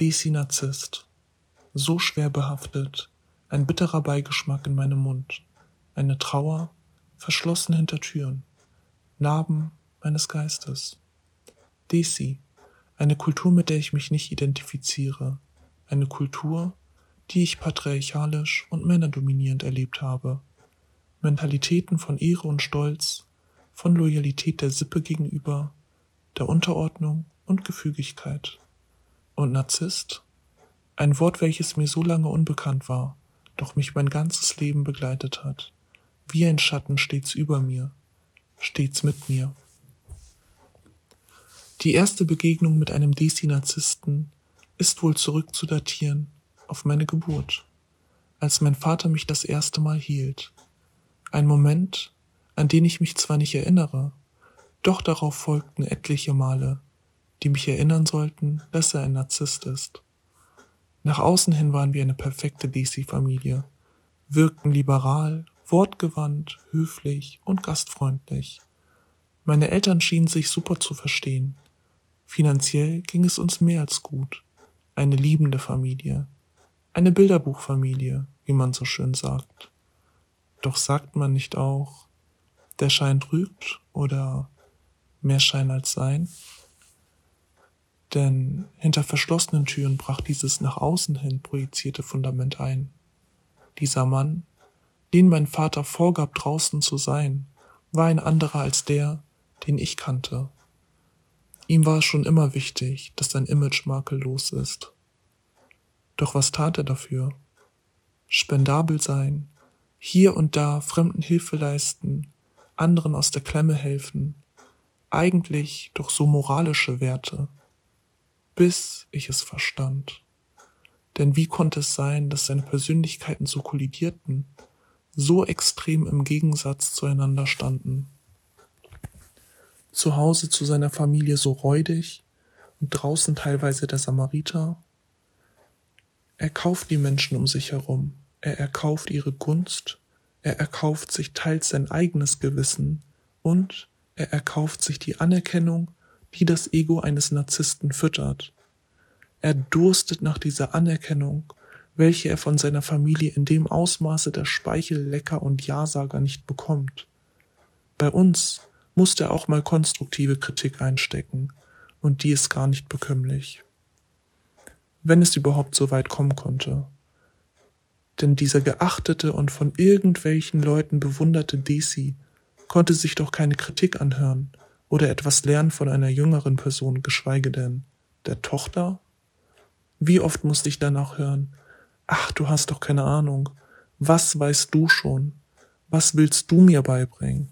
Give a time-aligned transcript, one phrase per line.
[0.00, 1.06] Desi-Narzisst.
[1.72, 3.10] So schwer behaftet,
[3.48, 5.42] ein bitterer Beigeschmack in meinem Mund,
[5.94, 6.74] eine Trauer,
[7.16, 8.42] verschlossen hinter Türen,
[9.20, 9.70] Narben
[10.02, 10.98] meines Geistes.
[11.92, 12.40] Desi,
[12.96, 15.38] eine Kultur, mit der ich mich nicht identifiziere,
[15.86, 16.72] eine Kultur,
[17.30, 20.40] die ich patriarchalisch und männerdominierend erlebt habe.
[21.20, 23.26] Mentalitäten von Ehre und Stolz,
[23.72, 25.72] von Loyalität der Sippe gegenüber,
[26.36, 28.58] der Unterordnung und Gefügigkeit.
[29.34, 30.22] Und Narzisst?
[30.96, 33.16] Ein Wort, welches mir so lange unbekannt war,
[33.56, 35.72] doch mich mein ganzes Leben begleitet hat.
[36.28, 37.90] Wie ein Schatten stets über mir,
[38.58, 39.54] stets mit mir.
[41.80, 44.30] Die erste Begegnung mit einem Desi-Narzissten
[44.78, 46.28] ist wohl zurückzudatieren
[46.68, 47.64] auf meine Geburt,
[48.38, 50.52] als mein Vater mich das erste Mal hielt.
[51.32, 52.12] Ein Moment,
[52.54, 54.12] an den ich mich zwar nicht erinnere,
[54.82, 56.80] doch darauf folgten etliche Male,
[57.44, 60.02] die mich erinnern sollten, dass er ein Narzisst ist.
[61.02, 63.64] Nach außen hin waren wir eine perfekte Desi-Familie,
[64.28, 68.60] wirkten liberal, wortgewandt, höflich und gastfreundlich.
[69.44, 71.56] Meine Eltern schienen sich super zu verstehen.
[72.24, 74.42] Finanziell ging es uns mehr als gut.
[74.94, 76.26] Eine liebende Familie.
[76.94, 79.70] Eine Bilderbuchfamilie, wie man so schön sagt.
[80.62, 82.08] Doch sagt man nicht auch,
[82.80, 84.48] der Schein trügt oder
[85.20, 86.28] mehr Schein als Sein?
[88.14, 92.90] Denn hinter verschlossenen Türen brach dieses nach außen hin projizierte Fundament ein.
[93.78, 94.44] Dieser Mann,
[95.12, 97.46] den mein Vater vorgab draußen zu sein,
[97.90, 99.22] war ein anderer als der,
[99.66, 100.48] den ich kannte.
[101.66, 104.92] Ihm war es schon immer wichtig, dass sein Image makellos ist.
[106.16, 107.32] Doch was tat er dafür?
[108.28, 109.48] Spendabel sein,
[109.98, 112.32] hier und da Fremden Hilfe leisten,
[112.76, 114.34] anderen aus der Klemme helfen,
[115.10, 117.48] eigentlich doch so moralische Werte,
[118.54, 120.22] bis ich es verstand.
[121.18, 124.46] Denn wie konnte es sein, dass seine Persönlichkeiten so kollidierten,
[125.14, 128.06] so extrem im Gegensatz zueinander standen?
[129.92, 132.24] Zu Hause zu seiner Familie so räudig
[132.80, 134.82] und draußen teilweise der Samariter?
[136.36, 139.98] Er kauft die Menschen um sich herum, er erkauft ihre Gunst,
[140.42, 143.02] er erkauft sich teils sein eigenes Gewissen
[143.42, 145.93] und er erkauft sich die Anerkennung,
[146.34, 148.52] die das Ego eines Narzissten füttert.
[149.40, 151.52] Er durstet nach dieser Anerkennung,
[151.96, 157.06] welche er von seiner Familie in dem Ausmaße der Speichellecker und Ja-Sager nicht bekommt.
[157.98, 158.62] Bei uns
[158.94, 161.52] musste er auch mal konstruktive Kritik einstecken,
[162.00, 163.62] und die ist gar nicht bekömmlich.
[165.02, 166.86] Wenn es überhaupt so weit kommen konnte.
[168.20, 172.14] Denn dieser geachtete und von irgendwelchen Leuten bewunderte Desi
[172.68, 174.50] konnte sich doch keine Kritik anhören
[174.88, 177.84] oder etwas lernen von einer jüngeren Person, geschweige denn
[178.26, 179.00] der Tochter?
[179.98, 181.54] Wie oft musste ich danach hören,
[182.06, 183.50] ach, du hast doch keine Ahnung,
[183.98, 185.32] was weißt du schon,
[185.88, 187.48] was willst du mir beibringen?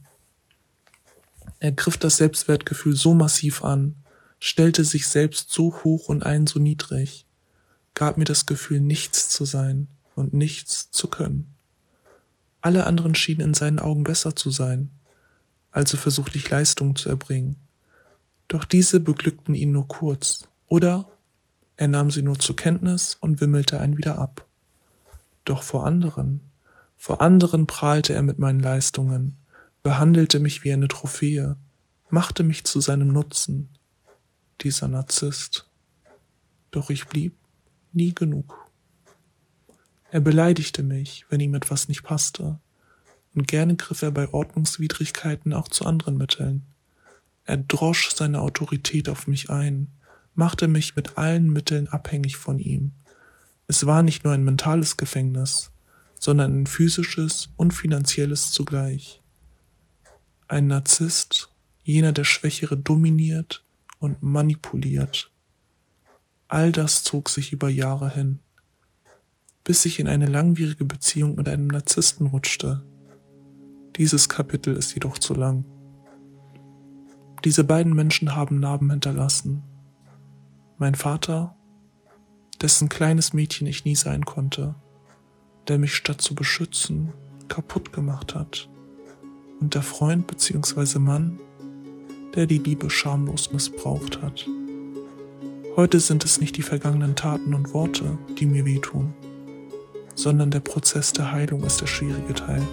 [1.60, 3.94] Er griff das Selbstwertgefühl so massiv an,
[4.40, 7.26] stellte sich selbst so hoch und einen so niedrig,
[7.94, 11.54] gab mir das Gefühl, nichts zu sein und nichts zu können.
[12.60, 14.90] Alle anderen schienen in seinen Augen besser zu sein,
[15.72, 17.56] also versuchte ich Leistung zu erbringen.
[18.48, 21.08] Doch diese beglückten ihn nur kurz, oder
[21.76, 24.46] er nahm sie nur zur Kenntnis und wimmelte einen wieder ab.
[25.44, 26.40] Doch vor anderen,
[26.96, 29.36] vor anderen prahlte er mit meinen Leistungen,
[29.82, 31.56] behandelte mich wie eine Trophäe,
[32.10, 33.70] machte mich zu seinem Nutzen,
[34.60, 35.68] dieser Narzisst.
[36.70, 37.34] Doch ich blieb
[37.92, 38.70] nie genug.
[40.10, 42.60] Er beleidigte mich, wenn ihm etwas nicht passte,
[43.34, 46.66] und gerne griff er bei Ordnungswidrigkeiten auch zu anderen Mitteln.
[47.44, 49.88] Er drosch seine Autorität auf mich ein,
[50.34, 52.92] machte mich mit allen Mitteln abhängig von ihm.
[53.66, 55.70] Es war nicht nur ein mentales Gefängnis,
[56.18, 59.22] sondern ein physisches und finanzielles zugleich.
[60.46, 61.50] Ein Narzisst,
[61.82, 63.64] jener der Schwächere dominiert
[63.98, 65.30] und manipuliert.
[66.48, 68.40] All das zog sich über Jahre hin,
[69.64, 72.82] bis ich in eine langwierige Beziehung mit einem Narzissten rutschte,
[73.96, 75.64] dieses Kapitel ist jedoch zu lang.
[77.44, 79.62] Diese beiden Menschen haben Narben hinterlassen.
[80.78, 81.56] Mein Vater,
[82.60, 84.74] dessen kleines Mädchen ich nie sein konnte,
[85.68, 87.12] der mich statt zu beschützen
[87.52, 88.70] kaputt gemacht hat.
[89.60, 90.98] Und der Freund bzw.
[90.98, 91.38] Mann,
[92.34, 94.48] der die Liebe schamlos missbraucht hat.
[95.76, 99.12] Heute sind es nicht die vergangenen Taten und Worte, die mir wehtun,
[100.14, 102.66] sondern der Prozess der Heilung ist der schwierige Teil.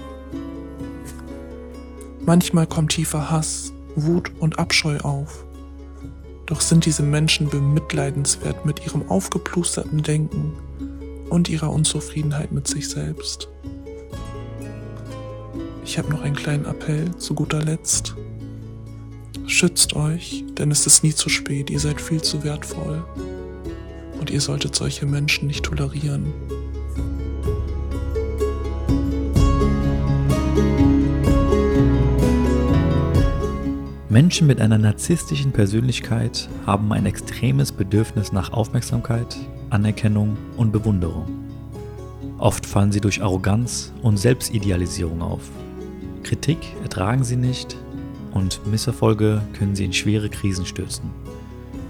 [2.25, 5.45] Manchmal kommt tiefer Hass, Wut und Abscheu auf.
[6.45, 10.54] Doch sind diese Menschen bemitleidenswert mit ihrem aufgeplusterten Denken
[11.30, 13.50] und ihrer Unzufriedenheit mit sich selbst.
[15.86, 18.16] Ich habe noch einen kleinen Appell zu guter Letzt.
[19.48, 23.04] Schützt euch, denn es ist nie zu spät, ihr seid viel zu wertvoll.
[24.19, 26.33] Und ihr solltet solche Menschen nicht tolerieren.
[34.11, 39.38] Menschen mit einer narzisstischen Persönlichkeit haben ein extremes Bedürfnis nach Aufmerksamkeit,
[39.69, 41.27] Anerkennung und Bewunderung.
[42.39, 45.51] Oft fallen sie durch Arroganz und Selbstidealisierung auf.
[46.23, 47.77] Kritik ertragen sie nicht
[48.31, 51.12] und Misserfolge können sie in schwere Krisen stürzen.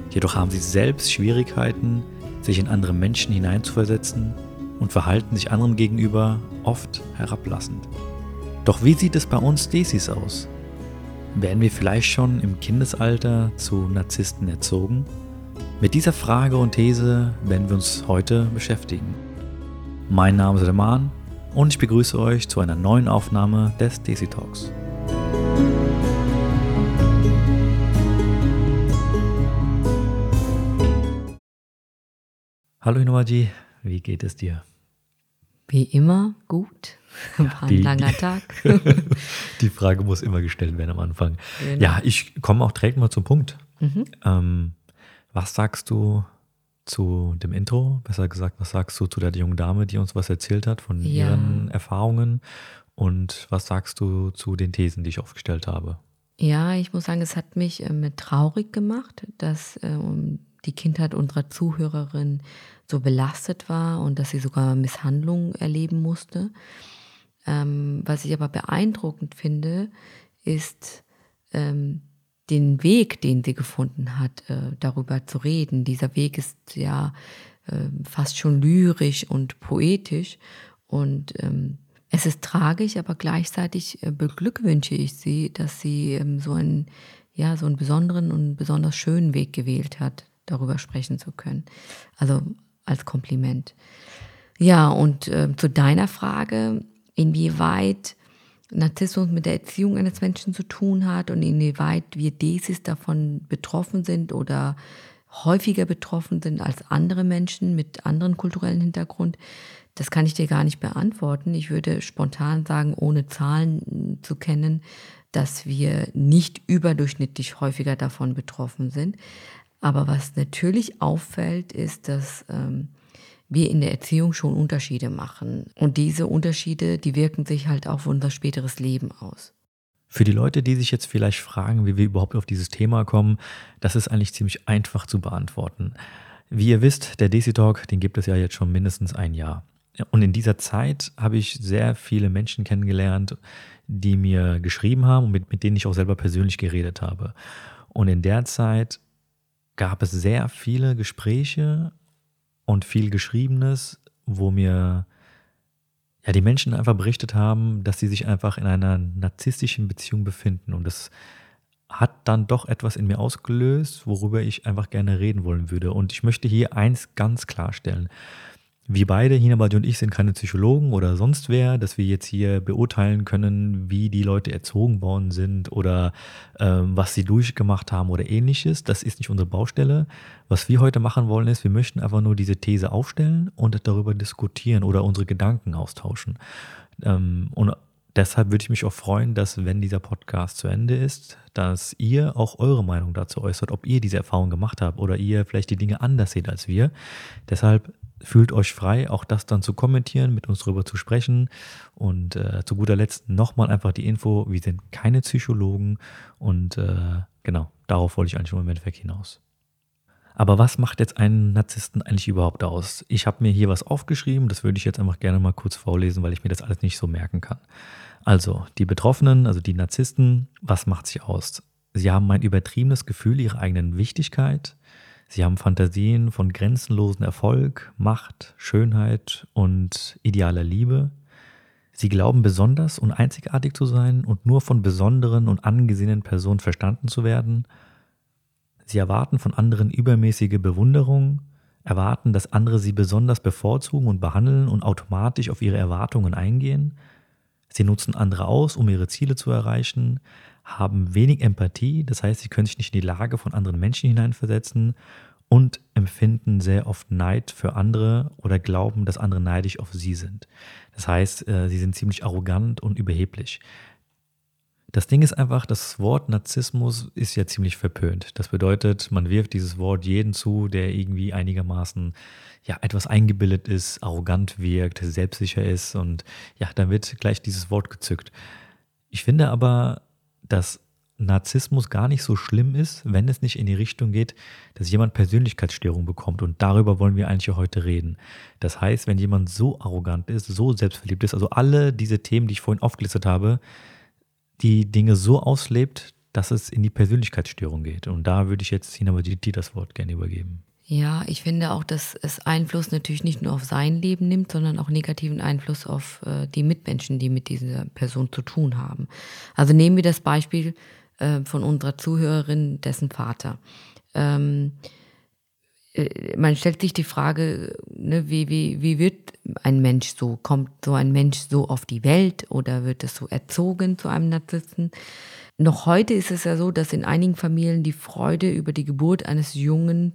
[0.10, 2.04] Jedoch haben sie selbst Schwierigkeiten,
[2.42, 4.34] sich in andere Menschen hineinzuversetzen
[4.82, 7.88] und verhalten sich anderen gegenüber oft herablassend.
[8.66, 10.50] Doch wie sieht es bei uns Desis aus?
[11.36, 15.06] Werden wir vielleicht schon im Kindesalter zu Narzissten erzogen?
[15.80, 19.14] Mit dieser Frage und These werden wir uns heute beschäftigen.
[20.10, 21.12] Mein Name ist Roman
[21.54, 24.72] und ich begrüße euch zu einer neuen Aufnahme des Desi Talks.
[32.82, 33.50] Hallo Inowaji,
[33.84, 34.64] wie geht es dir?
[35.68, 36.99] Wie immer gut.
[37.38, 38.42] War ein die, langer Tag.
[39.62, 41.38] die Frage muss immer gestellt werden am Anfang.
[41.64, 41.82] Genau.
[41.82, 43.58] Ja, ich komme auch direkt mal zum Punkt.
[43.80, 44.06] Mhm.
[44.24, 44.72] Ähm,
[45.34, 46.24] was sagst du
[46.86, 48.02] zu dem Intro?
[48.04, 51.02] Besser gesagt, was sagst du zu der jungen Dame, die uns was erzählt hat von
[51.04, 51.30] ja.
[51.30, 52.42] ihren Erfahrungen?
[52.96, 56.00] Und was sagst du zu den Thesen, die ich aufgestellt habe?
[56.38, 59.98] Ja, ich muss sagen, es hat mich äh, traurig gemacht, dass äh,
[60.66, 62.42] die Kindheit unserer Zuhörerin
[62.90, 66.50] so belastet war und dass sie sogar Misshandlungen erleben musste.
[67.50, 69.90] Ähm, was ich aber beeindruckend finde,
[70.44, 71.04] ist
[71.52, 72.02] ähm,
[72.52, 75.84] den Weg, den sie gefunden hat, äh, darüber zu reden.
[75.84, 77.12] Dieser Weg ist ja
[77.66, 80.38] äh, fast schon lyrisch und poetisch
[80.86, 81.80] und ähm,
[82.12, 86.86] es ist tragisch, aber gleichzeitig äh, beglückwünsche ich sie, dass sie ähm, so einen,
[87.34, 91.66] ja, so einen besonderen und besonders schönen Weg gewählt hat, darüber sprechen zu können.
[92.18, 92.42] Also
[92.86, 93.74] als Kompliment.
[94.60, 96.84] Ja, und äh, zu deiner Frage,
[97.20, 98.16] inwieweit
[98.72, 104.04] Narzissmus mit der Erziehung eines Menschen zu tun hat und inwieweit wir Desis davon betroffen
[104.04, 104.76] sind oder
[105.44, 109.38] häufiger betroffen sind als andere Menschen mit anderen kulturellen Hintergrund,
[109.96, 111.54] das kann ich dir gar nicht beantworten.
[111.54, 114.82] Ich würde spontan sagen, ohne Zahlen zu kennen,
[115.32, 119.18] dass wir nicht überdurchschnittlich häufiger davon betroffen sind.
[119.82, 122.90] Aber was natürlich auffällt, ist, dass ähm,
[123.50, 125.66] wir in der Erziehung schon Unterschiede machen.
[125.76, 129.54] Und diese Unterschiede, die wirken sich halt auf unser späteres Leben aus.
[130.08, 133.38] Für die Leute, die sich jetzt vielleicht fragen, wie wir überhaupt auf dieses Thema kommen,
[133.80, 135.94] das ist eigentlich ziemlich einfach zu beantworten.
[136.50, 139.66] Wie ihr wisst, der DC Talk, den gibt es ja jetzt schon mindestens ein Jahr.
[140.12, 143.38] Und in dieser Zeit habe ich sehr viele Menschen kennengelernt,
[143.88, 147.34] die mir geschrieben haben und mit, mit denen ich auch selber persönlich geredet habe.
[147.90, 149.00] Und in der Zeit
[149.76, 151.92] gab es sehr viele Gespräche
[152.70, 155.08] und viel Geschriebenes, wo mir
[156.24, 160.76] ja die Menschen einfach berichtet haben, dass sie sich einfach in einer narzisstischen Beziehung befinden
[160.76, 161.10] und das
[161.90, 165.92] hat dann doch etwas in mir ausgelöst, worüber ich einfach gerne reden wollen würde.
[165.92, 168.10] Und ich möchte hier eins ganz klarstellen.
[168.92, 172.60] Wir beide, Hinabadi und ich, sind keine Psychologen oder sonst wer, dass wir jetzt hier
[172.60, 176.12] beurteilen können, wie die Leute erzogen worden sind oder
[176.60, 178.84] ähm, was sie durchgemacht haben oder ähnliches.
[178.84, 180.08] Das ist nicht unsere Baustelle.
[180.48, 184.16] Was wir heute machen wollen, ist, wir möchten einfach nur diese These aufstellen und darüber
[184.16, 186.40] diskutieren oder unsere Gedanken austauschen.
[187.04, 187.72] Ähm, und
[188.16, 192.36] deshalb würde ich mich auch freuen, dass, wenn dieser Podcast zu Ende ist, dass ihr
[192.36, 195.76] auch eure Meinung dazu äußert, ob ihr diese Erfahrung gemacht habt oder ihr vielleicht die
[195.76, 196.90] Dinge anders seht als wir.
[197.52, 197.94] Deshalb
[198.24, 201.50] fühlt euch frei, auch das dann zu kommentieren, mit uns darüber zu sprechen.
[201.96, 205.98] Und äh, zu guter Letzt nochmal einfach die Info, wir sind keine Psychologen
[206.38, 209.42] und äh, genau, darauf wollte ich eigentlich im Endeffekt hinaus.
[210.36, 213.04] Aber was macht jetzt einen Narzissten eigentlich überhaupt aus?
[213.10, 216.24] Ich habe mir hier was aufgeschrieben, das würde ich jetzt einfach gerne mal kurz vorlesen,
[216.24, 217.60] weil ich mir das alles nicht so merken kann.
[218.24, 221.62] Also, die Betroffenen, also die Narzissten, was macht sie aus?
[221.94, 224.78] Sie haben ein übertriebenes Gefühl ihrer eigenen Wichtigkeit,
[225.32, 231.12] Sie haben Fantasien von grenzenlosen Erfolg, Macht, Schönheit und idealer Liebe.
[231.92, 237.10] Sie glauben besonders und einzigartig zu sein und nur von besonderen und angesehenen Personen verstanden
[237.10, 237.68] zu werden.
[238.86, 241.44] Sie erwarten von anderen übermäßige Bewunderung,
[241.84, 246.96] erwarten, dass andere sie besonders bevorzugen und behandeln und automatisch auf ihre Erwartungen eingehen.
[247.72, 250.22] Sie nutzen andere aus, um ihre Ziele zu erreichen,
[250.78, 254.08] haben wenig Empathie, das heißt, sie können sich nicht in die Lage von anderen Menschen
[254.10, 254.96] hineinversetzen
[255.50, 260.48] und empfinden sehr oft Neid für andere oder glauben, dass andere neidisch auf sie sind.
[260.94, 263.60] Das heißt, äh, sie sind ziemlich arrogant und überheblich.
[264.92, 268.40] Das Ding ist einfach, das Wort Narzissmus ist ja ziemlich verpönt.
[268.40, 272.14] Das bedeutet, man wirft dieses Wort jeden zu, der irgendwie einigermaßen
[272.64, 276.24] ja etwas eingebildet ist, arrogant wirkt, selbstsicher ist und
[276.58, 278.32] ja, dann wird gleich dieses Wort gezückt.
[279.10, 280.02] Ich finde aber,
[280.50, 280.80] dass
[281.20, 284.36] Narzissmus gar nicht so schlimm ist, wenn es nicht in die Richtung geht,
[284.76, 286.42] dass jemand Persönlichkeitsstörung bekommt.
[286.42, 288.18] Und darüber wollen wir eigentlich heute reden.
[288.60, 292.54] Das heißt, wenn jemand so arrogant ist, so selbstverliebt ist, also alle diese Themen, die
[292.54, 293.60] ich vorhin aufgelistet habe,
[294.62, 298.08] die Dinge so auslebt, dass es in die Persönlichkeitsstörung geht.
[298.08, 300.64] Und da würde ich jetzt Hina Baditi das Wort gerne übergeben.
[300.92, 304.80] Ja, ich finde auch, dass es Einfluss natürlich nicht nur auf sein Leben nimmt, sondern
[304.80, 309.08] auch negativen Einfluss auf äh, die Mitmenschen, die mit dieser Person zu tun haben.
[309.54, 310.74] Also nehmen wir das Beispiel
[311.20, 313.60] äh, von unserer Zuhörerin, dessen Vater.
[314.16, 314.72] Ähm,
[315.94, 320.40] äh, man stellt sich die Frage, ne, wie, wie, wie wird ein Mensch so?
[320.42, 324.30] Kommt so ein Mensch so auf die Welt oder wird es so erzogen zu einem
[324.30, 324.90] Narzissten?
[325.62, 329.26] Noch heute ist es ja so, dass in einigen Familien die Freude über die Geburt
[329.26, 330.14] eines Jungen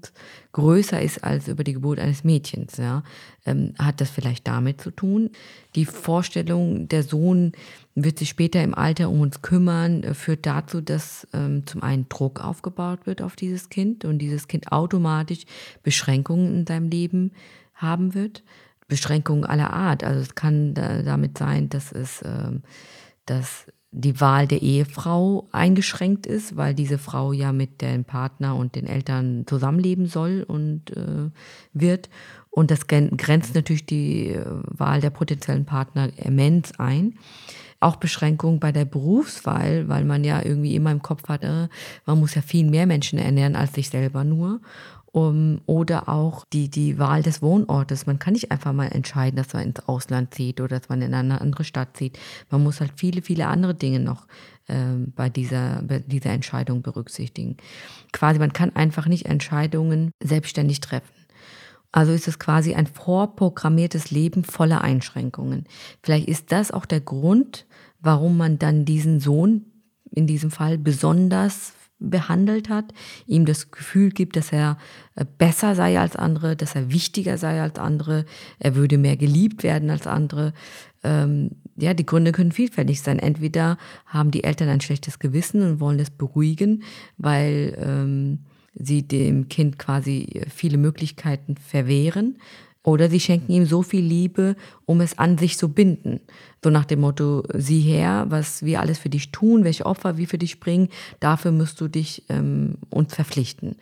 [0.53, 2.79] größer ist als über die Geburt eines Mädchens.
[2.79, 3.03] Ja.
[3.45, 5.29] Ähm, hat das vielleicht damit zu tun?
[5.75, 7.53] Die Vorstellung, der Sohn
[7.95, 12.09] wird sich später im Alter um uns kümmern, äh, führt dazu, dass ähm, zum einen
[12.09, 15.45] Druck aufgebaut wird auf dieses Kind und dieses Kind automatisch
[15.83, 17.33] Beschränkungen in seinem Leben
[17.75, 18.43] haben wird.
[18.89, 20.05] Beschränkungen aller Art.
[20.05, 22.63] Also es kann da, damit sein, dass es ähm,
[23.27, 28.75] dass die Wahl der Ehefrau eingeschränkt ist, weil diese Frau ja mit dem Partner und
[28.75, 31.31] den Eltern zusammenleben soll und äh,
[31.73, 32.11] wird.
[32.51, 37.15] Und das grenzt natürlich die äh, Wahl der potenziellen Partner immens ein.
[37.79, 41.69] Auch Beschränkungen bei der Berufswahl, weil man ja irgendwie immer im Kopf hat, äh,
[42.05, 44.61] man muss ja viel mehr Menschen ernähren als sich selber nur.
[45.15, 48.05] Um, oder auch die, die Wahl des Wohnortes.
[48.05, 51.15] Man kann nicht einfach mal entscheiden, dass man ins Ausland zieht oder dass man in
[51.15, 52.19] eine andere Stadt zieht.
[52.51, 54.27] Man muss halt viele, viele andere Dinge noch
[54.67, 54.75] äh,
[55.15, 57.59] bei, dieser, bei dieser Entscheidung berücksichtigen.
[58.13, 61.15] Quasi, man kann einfach nicht Entscheidungen selbstständig treffen.
[61.93, 65.69] Also ist es quasi ein vorprogrammiertes Leben voller Einschränkungen.
[66.03, 67.67] Vielleicht ist das auch der Grund,
[68.01, 69.67] warum man dann diesen Sohn
[70.11, 71.73] in diesem Fall besonders
[72.11, 72.93] behandelt hat,
[73.27, 74.79] ihm das Gefühl gibt, dass er
[75.15, 78.25] äh, besser sei als andere, dass er wichtiger sei als andere,
[78.59, 80.53] er würde mehr geliebt werden als andere.
[81.03, 83.19] Ähm, ja, die Gründe können vielfältig sein.
[83.19, 86.83] Entweder haben die Eltern ein schlechtes Gewissen und wollen es beruhigen,
[87.19, 88.41] weil ähm,
[88.75, 92.39] sie dem Kind quasi viele Möglichkeiten verwehren.
[92.85, 96.21] Oder sie schenken ihm so viel Liebe, um es an sich zu binden.
[96.63, 100.29] So nach dem Motto, sieh her, was wir alles für dich tun, welche Opfer wir
[100.29, 100.89] für dich bringen,
[101.19, 103.77] dafür musst du dich ähm, uns verpflichten.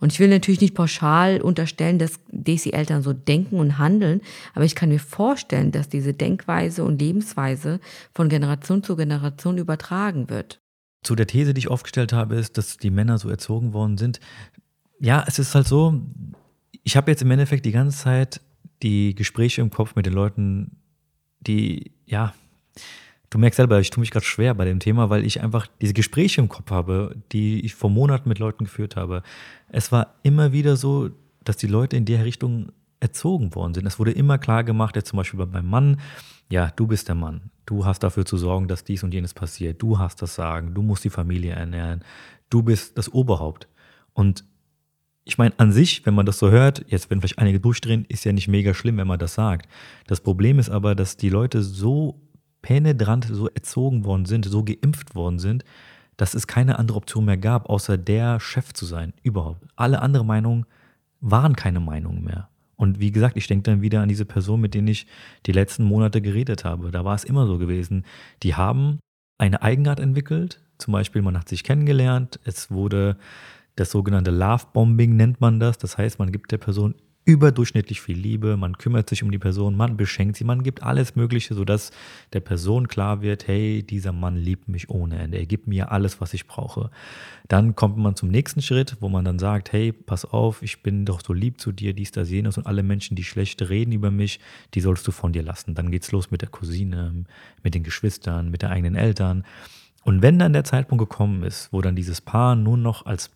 [0.00, 4.20] Und ich will natürlich nicht pauschal unterstellen, dass Desi-Eltern so denken und handeln,
[4.52, 7.80] aber ich kann mir vorstellen, dass diese Denkweise und Lebensweise
[8.12, 10.60] von Generation zu Generation übertragen wird.
[11.04, 14.18] Zu der These, die ich aufgestellt habe, ist, dass die Männer so erzogen worden sind.
[14.98, 16.00] Ja, es ist halt so,
[16.82, 18.40] ich habe jetzt im Endeffekt die ganze Zeit
[18.82, 20.76] die Gespräche im Kopf mit den Leuten,
[21.40, 22.34] die, ja,
[23.30, 25.94] du merkst selber, ich tue mich gerade schwer bei dem Thema, weil ich einfach diese
[25.94, 29.22] Gespräche im Kopf habe, die ich vor Monaten mit Leuten geführt habe.
[29.68, 31.10] Es war immer wieder so,
[31.44, 33.86] dass die Leute in der Richtung erzogen worden sind.
[33.86, 36.00] Es wurde immer klar gemacht, jetzt zum Beispiel bei meinem Mann,
[36.50, 37.50] ja, du bist der Mann.
[37.64, 39.80] Du hast dafür zu sorgen, dass dies und jenes passiert.
[39.80, 40.74] Du hast das Sagen.
[40.74, 42.04] Du musst die Familie ernähren.
[42.50, 43.68] Du bist das Oberhaupt.
[44.12, 44.44] Und
[45.24, 48.24] ich meine, an sich, wenn man das so hört, jetzt wenn vielleicht einige durchdrehen, ist
[48.24, 49.68] ja nicht mega schlimm, wenn man das sagt.
[50.06, 52.20] Das Problem ist aber, dass die Leute so
[52.60, 55.64] penetrant, so erzogen worden sind, so geimpft worden sind,
[56.16, 59.62] dass es keine andere Option mehr gab, außer der Chef zu sein, überhaupt.
[59.76, 60.66] Alle anderen Meinungen
[61.20, 62.48] waren keine Meinungen mehr.
[62.76, 65.06] Und wie gesagt, ich denke dann wieder an diese Person, mit denen ich
[65.46, 66.90] die letzten Monate geredet habe.
[66.90, 68.04] Da war es immer so gewesen.
[68.42, 68.98] Die haben
[69.38, 70.60] eine Eigenart entwickelt.
[70.78, 72.40] Zum Beispiel, man hat sich kennengelernt.
[72.44, 73.16] Es wurde
[73.76, 75.78] das sogenannte Love-Bombing nennt man das.
[75.78, 79.76] Das heißt, man gibt der Person überdurchschnittlich viel Liebe, man kümmert sich um die Person,
[79.76, 81.92] man beschenkt sie, man gibt alles Mögliche, sodass
[82.32, 86.20] der Person klar wird, hey, dieser Mann liebt mich ohne Ende, er gibt mir alles,
[86.20, 86.90] was ich brauche.
[87.46, 91.04] Dann kommt man zum nächsten Schritt, wo man dann sagt, hey, pass auf, ich bin
[91.04, 94.10] doch so lieb zu dir, dies, das, jenes und alle Menschen, die schlecht reden über
[94.10, 94.40] mich,
[94.74, 95.76] die sollst du von dir lassen.
[95.76, 97.24] Dann geht's los mit der Cousine,
[97.62, 99.44] mit den Geschwistern, mit den eigenen Eltern.
[100.02, 103.30] Und wenn dann der Zeitpunkt gekommen ist, wo dann dieses Paar nur noch als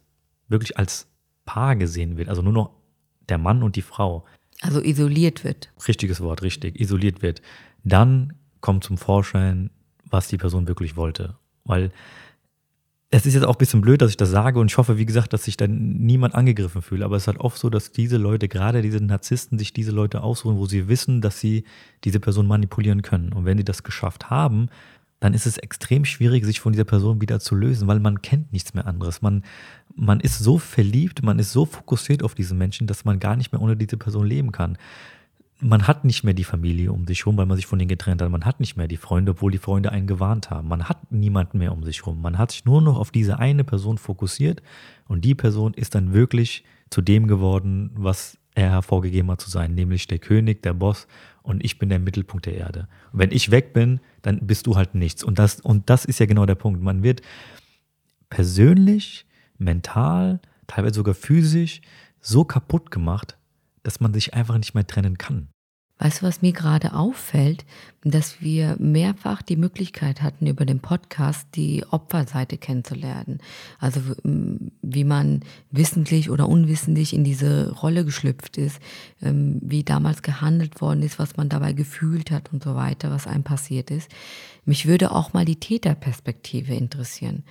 [0.48, 1.06] wirklich als
[1.44, 2.70] Paar gesehen wird, also nur noch
[3.28, 4.24] der Mann und die Frau.
[4.60, 5.70] Also isoliert wird.
[5.86, 7.42] Richtiges Wort, richtig, isoliert wird.
[7.84, 9.70] Dann kommt zum Vorschein,
[10.04, 11.36] was die Person wirklich wollte.
[11.64, 11.90] Weil
[13.10, 15.06] es ist jetzt auch ein bisschen blöd, dass ich das sage und ich hoffe, wie
[15.06, 17.02] gesagt, dass sich dann niemand angegriffen fühlt.
[17.02, 20.22] Aber es ist halt oft so, dass diese Leute, gerade diese Narzissten, sich diese Leute
[20.22, 21.64] aussuchen, wo sie wissen, dass sie
[22.04, 23.32] diese Person manipulieren können.
[23.32, 24.68] Und wenn sie das geschafft haben,
[25.20, 28.52] dann ist es extrem schwierig, sich von dieser Person wieder zu lösen, weil man kennt
[28.52, 29.22] nichts mehr anderes.
[29.22, 29.44] Man,
[29.94, 33.52] man ist so verliebt, man ist so fokussiert auf diesen Menschen, dass man gar nicht
[33.52, 34.76] mehr ohne diese Person leben kann
[35.60, 38.20] man hat nicht mehr die Familie um sich herum, weil man sich von denen getrennt
[38.20, 38.30] hat.
[38.30, 40.68] Man hat nicht mehr die Freunde, obwohl die Freunde einen gewarnt haben.
[40.68, 42.20] Man hat niemanden mehr um sich herum.
[42.20, 44.62] Man hat sich nur noch auf diese eine Person fokussiert
[45.08, 49.74] und die Person ist dann wirklich zu dem geworden, was er hervorgegeben hat zu sein,
[49.74, 51.06] nämlich der König, der Boss
[51.46, 52.88] und ich bin der Mittelpunkt der Erde.
[53.12, 55.22] Und wenn ich weg bin, dann bist du halt nichts.
[55.22, 56.82] Und das, und das ist ja genau der Punkt.
[56.82, 57.22] Man wird
[58.28, 59.26] persönlich,
[59.56, 61.80] mental, teilweise sogar physisch
[62.20, 63.38] so kaputt gemacht,
[63.84, 65.48] dass man sich einfach nicht mehr trennen kann.
[65.98, 67.64] Weißt du, was mir gerade auffällt,
[68.04, 73.38] dass wir mehrfach die Möglichkeit hatten, über den Podcast die Opferseite kennenzulernen.
[73.78, 78.78] Also wie man wissentlich oder unwissentlich in diese Rolle geschlüpft ist,
[79.22, 83.26] ähm, wie damals gehandelt worden ist, was man dabei gefühlt hat und so weiter, was
[83.26, 84.10] einem passiert ist.
[84.66, 87.42] Mich würde auch mal die Täterperspektive interessieren.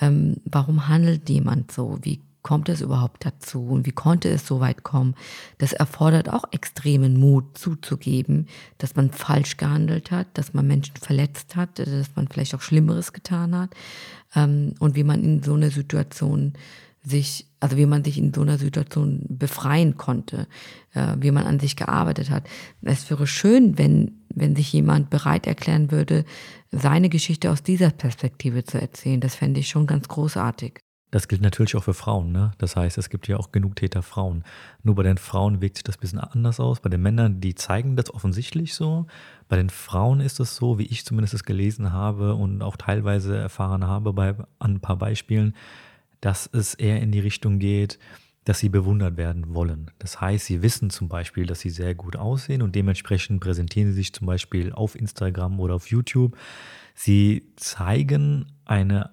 [0.00, 1.98] Ähm, warum handelt jemand so?
[2.00, 5.14] Wie kommt es überhaupt dazu und wie konnte es so weit kommen?
[5.58, 8.46] Das erfordert auch extremen Mut zuzugeben,
[8.78, 13.12] dass man falsch gehandelt hat, dass man Menschen verletzt hat, dass man vielleicht auch Schlimmeres
[13.12, 13.74] getan hat
[14.34, 16.54] ähm, und wie man in so einer Situation
[17.02, 20.46] sich, also wie man sich in so einer Situation befreien konnte,
[20.94, 22.44] äh, wie man an sich gearbeitet hat.
[22.82, 26.24] Es wäre schön, wenn, wenn sich jemand bereit erklären würde,
[26.70, 29.20] seine Geschichte aus dieser Perspektive zu erzählen.
[29.20, 30.80] Das fände ich schon ganz großartig.
[31.10, 32.30] Das gilt natürlich auch für Frauen.
[32.30, 32.52] Ne?
[32.58, 34.44] Das heißt, es gibt ja auch genug Täter Frauen.
[34.82, 36.80] Nur bei den Frauen wirkt sich das ein bisschen anders aus.
[36.80, 39.06] Bei den Männern, die zeigen das offensichtlich so.
[39.48, 43.36] Bei den Frauen ist es so, wie ich zumindest es gelesen habe und auch teilweise
[43.36, 45.54] erfahren habe bei an ein paar Beispielen,
[46.20, 47.98] dass es eher in die Richtung geht,
[48.44, 49.90] dass sie bewundert werden wollen.
[49.98, 53.96] Das heißt, sie wissen zum Beispiel, dass sie sehr gut aussehen und dementsprechend präsentieren sie
[53.96, 56.36] sich zum Beispiel auf Instagram oder auf YouTube.
[56.94, 59.10] Sie zeigen eine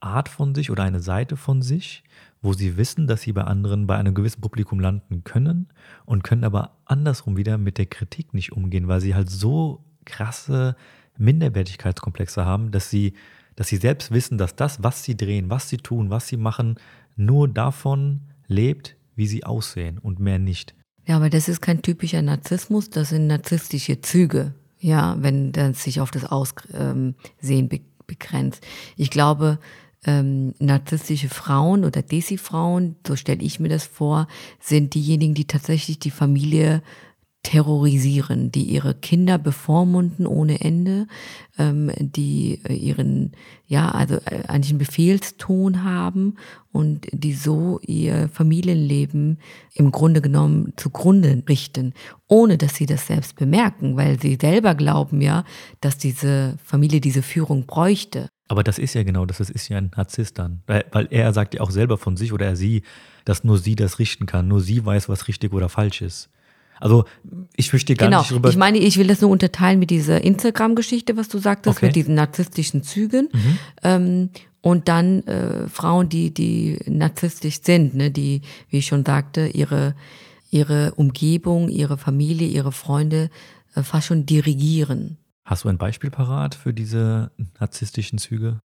[0.00, 2.02] Art von sich oder eine Seite von sich,
[2.42, 5.68] wo sie wissen, dass sie bei anderen, bei einem gewissen Publikum landen können
[6.06, 10.74] und können aber andersrum wieder mit der Kritik nicht umgehen, weil sie halt so krasse
[11.18, 13.14] Minderwertigkeitskomplexe haben, dass sie,
[13.56, 16.76] dass sie selbst wissen, dass das, was sie drehen, was sie tun, was sie machen,
[17.16, 20.74] nur davon lebt, wie sie aussehen und mehr nicht.
[21.06, 26.00] Ja, aber das ist kein typischer Narzissmus, das sind narzisstische Züge, ja, wenn das sich
[26.00, 27.14] auf das Aussehen
[28.06, 28.66] begrenzt.
[28.96, 29.58] Ich glaube,
[30.06, 35.98] ähm, narzisstische Frauen oder Desi-Frauen, so stelle ich mir das vor, sind diejenigen, die tatsächlich
[35.98, 36.82] die Familie
[37.42, 41.06] terrorisieren, die ihre Kinder bevormunden ohne Ende,
[41.58, 43.32] ähm, die äh, ihren,
[43.66, 46.34] ja, also äh, eigentlich einen Befehlston haben
[46.70, 49.38] und die so ihr Familienleben
[49.74, 51.94] im Grunde genommen zugrunde richten,
[52.28, 55.44] ohne dass sie das selbst bemerken, weil sie selber glauben ja,
[55.80, 58.28] dass diese Familie diese Führung bräuchte.
[58.50, 60.60] Aber das ist ja genau das, das ist ja ein Narzisst dann.
[60.66, 62.82] Weil, er sagt ja auch selber von sich oder er sie,
[63.24, 66.30] dass nur sie das richten kann, nur sie weiß, was richtig oder falsch ist.
[66.80, 67.04] Also
[67.54, 68.18] ich möchte gar genau.
[68.22, 68.48] nicht drüber.
[68.48, 71.86] Ich meine, ich will das nur unterteilen mit dieser Instagram-Geschichte, was du sagtest, okay.
[71.86, 73.28] mit diesen narzisstischen Zügen.
[73.32, 73.58] Mhm.
[73.84, 74.30] Ähm,
[74.62, 79.94] und dann äh, Frauen, die, die narzisstisch sind, ne, die, wie ich schon sagte, ihre,
[80.50, 83.30] ihre Umgebung, ihre Familie, ihre Freunde
[83.76, 85.18] äh, fast schon dirigieren.
[85.50, 88.60] Hast du ein Beispiel parat für diese narzisstischen Züge?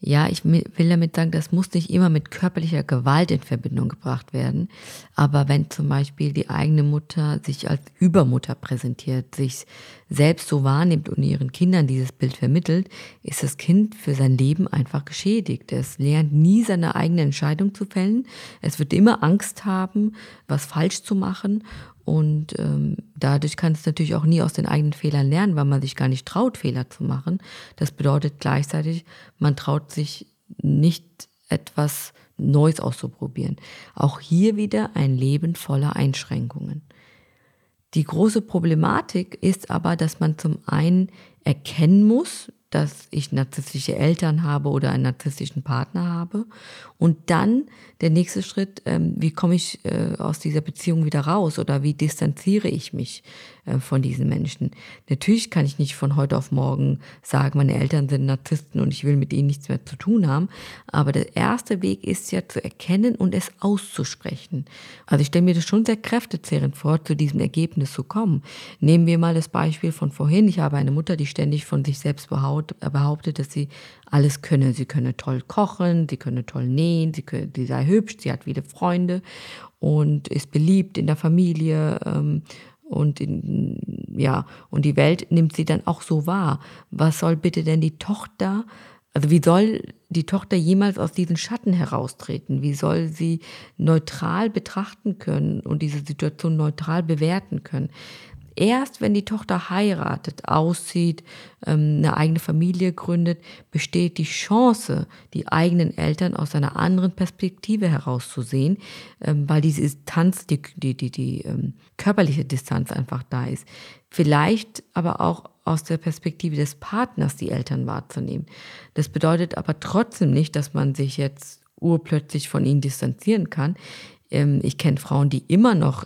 [0.00, 4.32] Ja, ich will damit sagen, das muss nicht immer mit körperlicher Gewalt in Verbindung gebracht
[4.32, 4.68] werden.
[5.14, 9.64] Aber wenn zum Beispiel die eigene Mutter sich als Übermutter präsentiert, sich
[10.08, 12.88] selbst so wahrnimmt und ihren Kindern dieses Bild vermittelt,
[13.22, 15.72] ist das Kind für sein Leben einfach geschädigt.
[15.72, 18.26] Es lernt nie seine eigene Entscheidung zu fällen.
[18.60, 20.14] Es wird immer Angst haben,
[20.48, 21.62] was falsch zu machen
[22.08, 25.82] und ähm, dadurch kann es natürlich auch nie aus den eigenen Fehlern lernen, weil man
[25.82, 27.38] sich gar nicht traut, Fehler zu machen.
[27.76, 29.04] Das bedeutet gleichzeitig,
[29.38, 30.26] man traut sich
[30.62, 33.56] nicht etwas Neues auszuprobieren.
[33.94, 36.80] Auch hier wieder ein Leben voller Einschränkungen.
[37.92, 41.10] Die große Problematik ist aber, dass man zum einen
[41.44, 46.44] erkennen muss, dass ich narzisstische Eltern habe oder einen narzisstischen Partner habe.
[46.98, 47.64] Und dann
[48.00, 51.94] der nächste Schritt, ähm, wie komme ich äh, aus dieser Beziehung wieder raus oder wie
[51.94, 53.22] distanziere ich mich
[53.80, 54.70] von diesen Menschen.
[55.08, 59.04] Natürlich kann ich nicht von heute auf morgen sagen, meine Eltern sind Narzissten und ich
[59.04, 60.48] will mit ihnen nichts mehr zu tun haben.
[60.86, 64.64] Aber der erste Weg ist ja zu erkennen und es auszusprechen.
[65.06, 68.42] Also ich stelle mir das schon sehr kräftezehrend vor, zu diesem Ergebnis zu kommen.
[68.80, 70.48] Nehmen wir mal das Beispiel von vorhin.
[70.48, 73.68] Ich habe eine Mutter, die ständig von sich selbst behauptet, behauptet, dass sie
[74.10, 74.72] alles könne.
[74.72, 78.44] Sie könne toll kochen, sie könne toll nähen, sie, könne, sie sei hübsch, sie hat
[78.44, 79.22] viele Freunde
[79.80, 82.00] und ist beliebt in der Familie.
[82.04, 82.42] Ähm,
[82.88, 86.60] und in, ja, und die Welt nimmt sie dann auch so wahr.
[86.90, 88.64] Was soll bitte denn die Tochter
[89.14, 92.62] also wie soll die Tochter jemals aus diesen Schatten heraustreten?
[92.62, 93.40] Wie soll sie
[93.76, 97.90] neutral betrachten können und diese Situation neutral bewerten können?
[98.60, 101.22] Erst wenn die Tochter heiratet, auszieht,
[101.64, 103.40] ähm, eine eigene Familie gründet,
[103.70, 108.78] besteht die Chance, die eigenen Eltern aus einer anderen Perspektive herauszusehen,
[109.20, 113.64] ähm, weil diese Distanz, die, die, die, die ähm, körperliche Distanz einfach da ist.
[114.10, 118.46] Vielleicht aber auch aus der Perspektive des Partners die Eltern wahrzunehmen.
[118.94, 123.76] Das bedeutet aber trotzdem nicht, dass man sich jetzt urplötzlich von ihnen distanzieren kann.
[124.30, 126.04] Ich kenne Frauen, die immer noch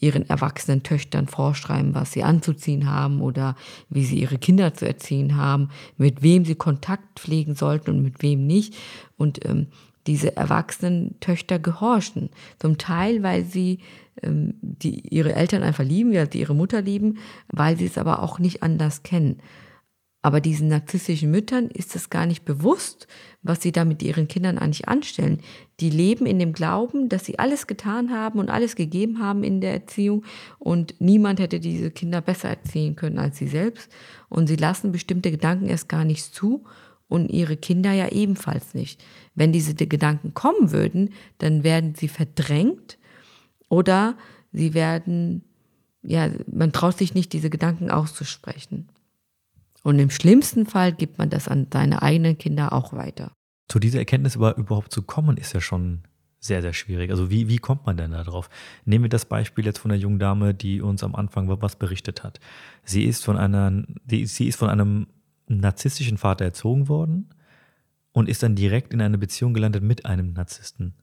[0.00, 3.56] ihren erwachsenen Töchtern vorschreiben, was sie anzuziehen haben oder
[3.90, 8.22] wie sie ihre Kinder zu erziehen haben, mit wem sie Kontakt pflegen sollten und mit
[8.22, 8.74] wem nicht.
[9.16, 9.66] Und ähm,
[10.06, 12.30] diese erwachsenen Töchter gehorchen.
[12.58, 13.78] Zum Teil, weil sie
[14.22, 18.22] ähm, die, ihre Eltern einfach lieben, weil sie ihre Mutter lieben, weil sie es aber
[18.22, 19.40] auch nicht anders kennen.
[20.20, 23.06] Aber diesen narzisstischen Müttern ist es gar nicht bewusst,
[23.42, 25.40] was sie da mit ihren Kindern eigentlich anstellen.
[25.78, 29.60] Die leben in dem Glauben, dass sie alles getan haben und alles gegeben haben in
[29.60, 30.24] der Erziehung
[30.58, 33.90] und niemand hätte diese Kinder besser erziehen können als sie selbst.
[34.28, 36.64] Und sie lassen bestimmte Gedanken erst gar nicht zu
[37.06, 39.02] und ihre Kinder ja ebenfalls nicht.
[39.36, 42.98] Wenn diese Gedanken kommen würden, dann werden sie verdrängt
[43.68, 44.16] oder
[44.52, 45.44] sie werden,
[46.02, 48.88] ja, man traut sich nicht, diese Gedanken auszusprechen.
[49.82, 53.32] Und im schlimmsten Fall gibt man das an seine eigenen Kinder auch weiter.
[53.68, 56.02] Zu dieser Erkenntnis aber überhaupt zu kommen, ist ja schon
[56.40, 57.10] sehr, sehr schwierig.
[57.10, 58.48] Also wie, wie kommt man denn da drauf?
[58.84, 62.22] Nehmen wir das Beispiel jetzt von der jungen Dame, die uns am Anfang was berichtet
[62.22, 62.38] hat.
[62.84, 65.08] Sie ist von einer, die, sie ist von einem
[65.48, 67.30] narzisstischen Vater erzogen worden
[68.12, 70.94] und ist dann direkt in eine Beziehung gelandet mit einem Narzissten.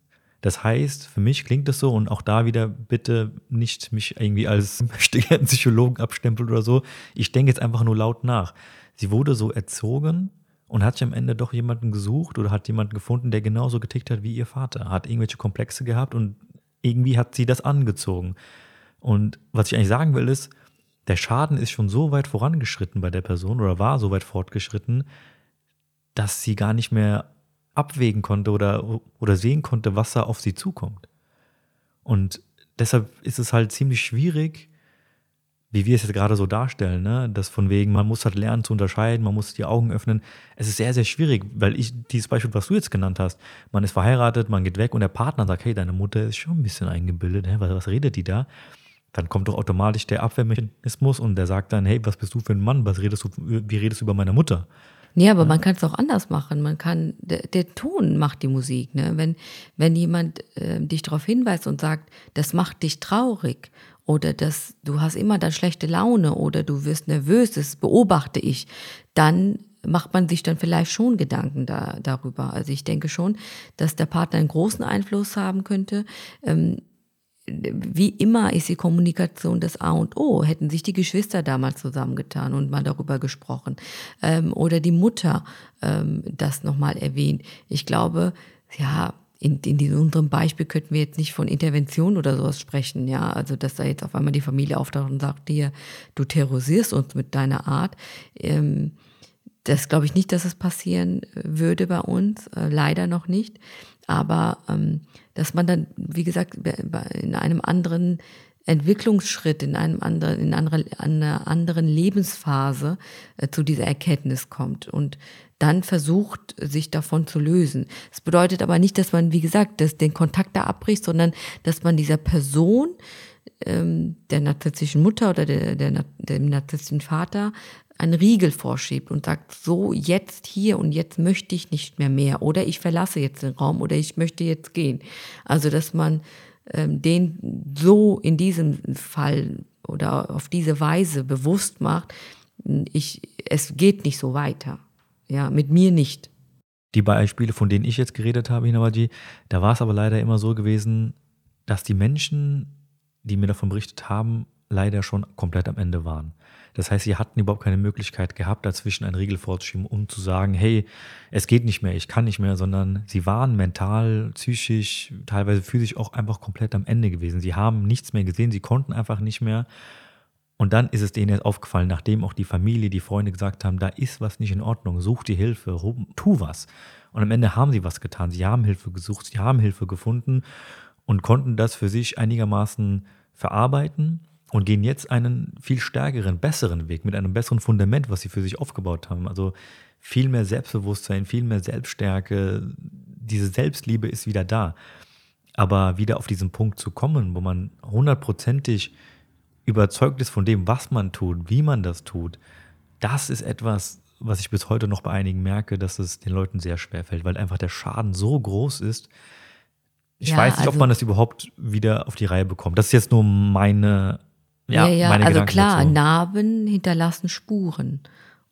[0.45, 4.47] Das heißt, für mich klingt es so und auch da wieder bitte nicht mich irgendwie
[4.47, 4.85] als
[5.45, 6.83] Psychologen abstempeln oder so.
[7.15, 8.53] Ich denke jetzt einfach nur laut nach.
[8.93, 10.29] Sie wurde so erzogen
[10.67, 14.11] und hat sich am Ende doch jemanden gesucht oder hat jemanden gefunden, der genauso getickt
[14.11, 14.91] hat wie ihr Vater.
[14.91, 16.35] Hat irgendwelche Komplexe gehabt und
[16.83, 18.35] irgendwie hat sie das angezogen.
[18.99, 20.51] Und was ich eigentlich sagen will ist,
[21.07, 25.05] der Schaden ist schon so weit vorangeschritten bei der Person oder war so weit fortgeschritten,
[26.13, 27.34] dass sie gar nicht mehr
[27.75, 31.07] abwägen konnte oder, oder sehen konnte, was da auf sie zukommt.
[32.03, 32.41] Und
[32.79, 34.69] deshalb ist es halt ziemlich schwierig,
[35.71, 37.29] wie wir es jetzt gerade so darstellen, ne?
[37.29, 40.21] dass von wegen, man muss halt lernen zu unterscheiden, man muss die Augen öffnen.
[40.55, 43.37] Es ist sehr, sehr schwierig, weil ich, dieses Beispiel, was du jetzt genannt hast,
[43.73, 46.59] man ist verheiratet, man geht weg und der Partner sagt, hey, deine Mutter ist schon
[46.59, 47.47] ein bisschen eingebildet?
[47.59, 48.47] Was, was redet die da?
[49.11, 52.53] Dann kommt doch automatisch der Abwehrmechanismus und der sagt dann, hey, was bist du für
[52.53, 54.67] ein Mann, was redest du, wie redest du über meine Mutter?
[55.15, 55.45] Nee, aber ja.
[55.47, 56.61] man kann es auch anders machen.
[56.61, 58.93] Man kann, der, der, Ton macht die Musik.
[58.93, 59.13] Ne?
[59.15, 59.35] Wenn,
[59.77, 63.71] wenn jemand äh, dich darauf hinweist und sagt, das macht dich traurig
[64.05, 68.67] oder dass du hast immer dann schlechte Laune oder du wirst nervös, das beobachte ich,
[69.13, 72.53] dann macht man sich dann vielleicht schon Gedanken da, darüber.
[72.53, 73.37] Also ich denke schon,
[73.77, 76.05] dass der Partner einen großen Einfluss haben könnte.
[76.43, 76.77] Ähm,
[77.47, 80.43] wie immer ist die Kommunikation das A und O.
[80.43, 83.75] Hätten sich die Geschwister damals zusammengetan und mal darüber gesprochen.
[84.21, 85.43] Ähm, oder die Mutter
[85.81, 87.43] ähm, das nochmal erwähnt.
[87.69, 88.33] Ich glaube,
[88.77, 93.29] ja, in, in unserem Beispiel könnten wir jetzt nicht von Intervention oder sowas sprechen, ja.
[93.29, 95.71] Also, dass da jetzt auf einmal die Familie auftaucht und sagt dir,
[96.15, 97.95] du terrorisierst uns mit deiner Art.
[98.39, 98.93] Ähm,
[99.65, 103.59] das glaube ich nicht, dass es passieren würde bei uns, äh, leider noch nicht.
[104.07, 105.01] Aber ähm,
[105.33, 108.19] dass man dann, wie gesagt, in einem anderen
[108.65, 112.97] Entwicklungsschritt, in einem anderen, in einer anderen Lebensphase
[113.37, 115.17] äh, zu dieser Erkenntnis kommt und
[115.59, 117.87] dann versucht, sich davon zu lösen.
[118.09, 121.31] Das bedeutet aber nicht, dass man, wie gesagt, dass den Kontakt da abbricht, sondern
[121.63, 122.89] dass man dieser Person,
[123.65, 127.53] ähm, der narzisstischen Mutter oder der, der, dem narzisstischen Vater
[127.97, 132.41] einen Riegel vorschiebt und sagt, so jetzt hier und jetzt möchte ich nicht mehr mehr
[132.41, 134.99] oder ich verlasse jetzt den Raum oder ich möchte jetzt gehen.
[135.45, 136.21] Also dass man
[136.73, 142.13] ähm, den so in diesem Fall oder auf diese Weise bewusst macht,
[142.91, 144.79] ich, es geht nicht so weiter.
[145.27, 146.29] Ja, mit mir nicht.
[146.95, 149.09] Die Beispiele, von denen ich jetzt geredet habe, Hinawaji,
[149.49, 151.13] da war es aber leider immer so gewesen,
[151.65, 152.67] dass die Menschen,
[153.23, 156.33] die mir davon berichtet haben, leider schon komplett am Ende waren.
[156.75, 160.53] Das heißt, sie hatten überhaupt keine Möglichkeit gehabt, dazwischen einen Riegel vorzuschieben, um zu sagen,
[160.53, 160.85] hey,
[161.31, 165.95] es geht nicht mehr, ich kann nicht mehr, sondern sie waren mental, psychisch, teilweise physisch
[165.95, 167.39] auch einfach komplett am Ende gewesen.
[167.39, 169.65] Sie haben nichts mehr gesehen, sie konnten einfach nicht mehr.
[170.57, 173.79] Und dann ist es denen jetzt aufgefallen, nachdem auch die Familie, die Freunde gesagt haben,
[173.79, 175.77] da ist was nicht in Ordnung, such die Hilfe,
[176.15, 176.67] tu was.
[177.13, 178.31] Und am Ende haben sie was getan.
[178.31, 180.43] Sie haben Hilfe gesucht, sie haben Hilfe gefunden
[181.05, 184.21] und konnten das für sich einigermaßen verarbeiten
[184.55, 188.41] und gehen jetzt einen viel stärkeren, besseren Weg mit einem besseren Fundament, was sie für
[188.41, 189.27] sich aufgebaut haben.
[189.27, 189.53] Also
[189.99, 192.73] viel mehr Selbstbewusstsein, viel mehr Selbststärke.
[192.77, 194.75] Diese Selbstliebe ist wieder da.
[195.55, 198.93] Aber wieder auf diesen Punkt zu kommen, wo man hundertprozentig
[199.65, 202.39] überzeugt ist von dem, was man tut, wie man das tut,
[203.01, 206.61] das ist etwas, was ich bis heute noch bei einigen merke, dass es den Leuten
[206.61, 209.09] sehr schwer fällt, weil einfach der Schaden so groß ist.
[210.17, 212.77] Ich ja, weiß nicht, also, ob man das überhaupt wieder auf die Reihe bekommt.
[212.77, 214.19] Das ist jetzt nur meine,
[214.67, 215.91] ja, ja, ja also klar, dazu.
[215.91, 218.01] Narben hinterlassen Spuren.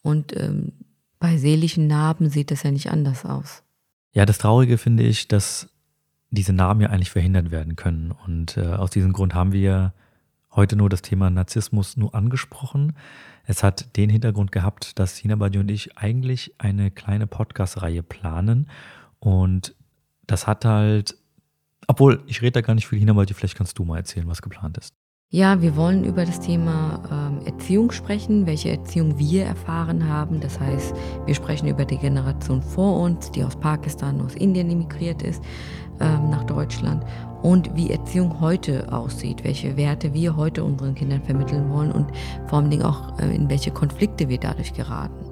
[0.02, 0.74] Und ähm,
[1.20, 3.64] bei seelischen Narben sieht das ja nicht anders aus.
[4.12, 5.70] Ja, das Traurige finde ich, dass
[6.30, 8.12] diese Narben ja eigentlich verhindert werden können.
[8.26, 9.94] Und äh, aus diesem Grund haben wir
[10.52, 12.94] heute nur das Thema Narzissmus nur angesprochen.
[13.46, 18.70] Es hat den Hintergrund gehabt, dass Sina Badi und ich eigentlich eine kleine Podcast-Reihe planen.
[19.20, 19.76] Und
[20.26, 21.16] das hat halt,
[21.88, 24.42] obwohl ich rede da gar nicht viel hin, aber vielleicht kannst du mal erzählen, was
[24.42, 24.94] geplant ist.
[25.36, 30.40] Ja, wir wollen über das Thema ähm, Erziehung sprechen, welche Erziehung wir erfahren haben.
[30.40, 30.94] Das heißt,
[31.26, 35.44] wir sprechen über die Generation vor uns, die aus Pakistan, aus Indien emigriert ist
[36.00, 37.04] ähm, nach Deutschland
[37.42, 42.12] und wie Erziehung heute aussieht, welche Werte wir heute unseren Kindern vermitteln wollen und
[42.46, 45.23] vor allen Dingen auch äh, in welche Konflikte wir dadurch geraten.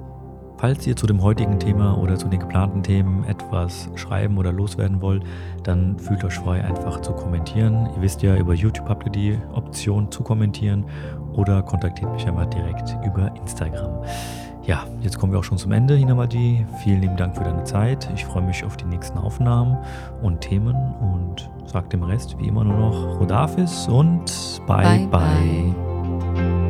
[0.62, 5.02] Falls ihr zu dem heutigen Thema oder zu den geplanten Themen etwas schreiben oder loswerden
[5.02, 5.24] wollt,
[5.64, 7.88] dann fühlt euch frei, einfach zu kommentieren.
[7.96, 10.84] Ihr wisst ja, über YouTube habt ihr die Option zu kommentieren
[11.32, 14.04] oder kontaktiert mich einfach direkt über Instagram.
[14.62, 16.64] Ja, jetzt kommen wir auch schon zum Ende, Hinamadi.
[16.84, 18.08] Vielen lieben Dank für deine Zeit.
[18.14, 19.76] Ich freue mich auf die nächsten Aufnahmen
[20.22, 25.74] und Themen und sage dem Rest wie immer nur noch Rodafis und bye bye.
[26.36, 26.61] bye.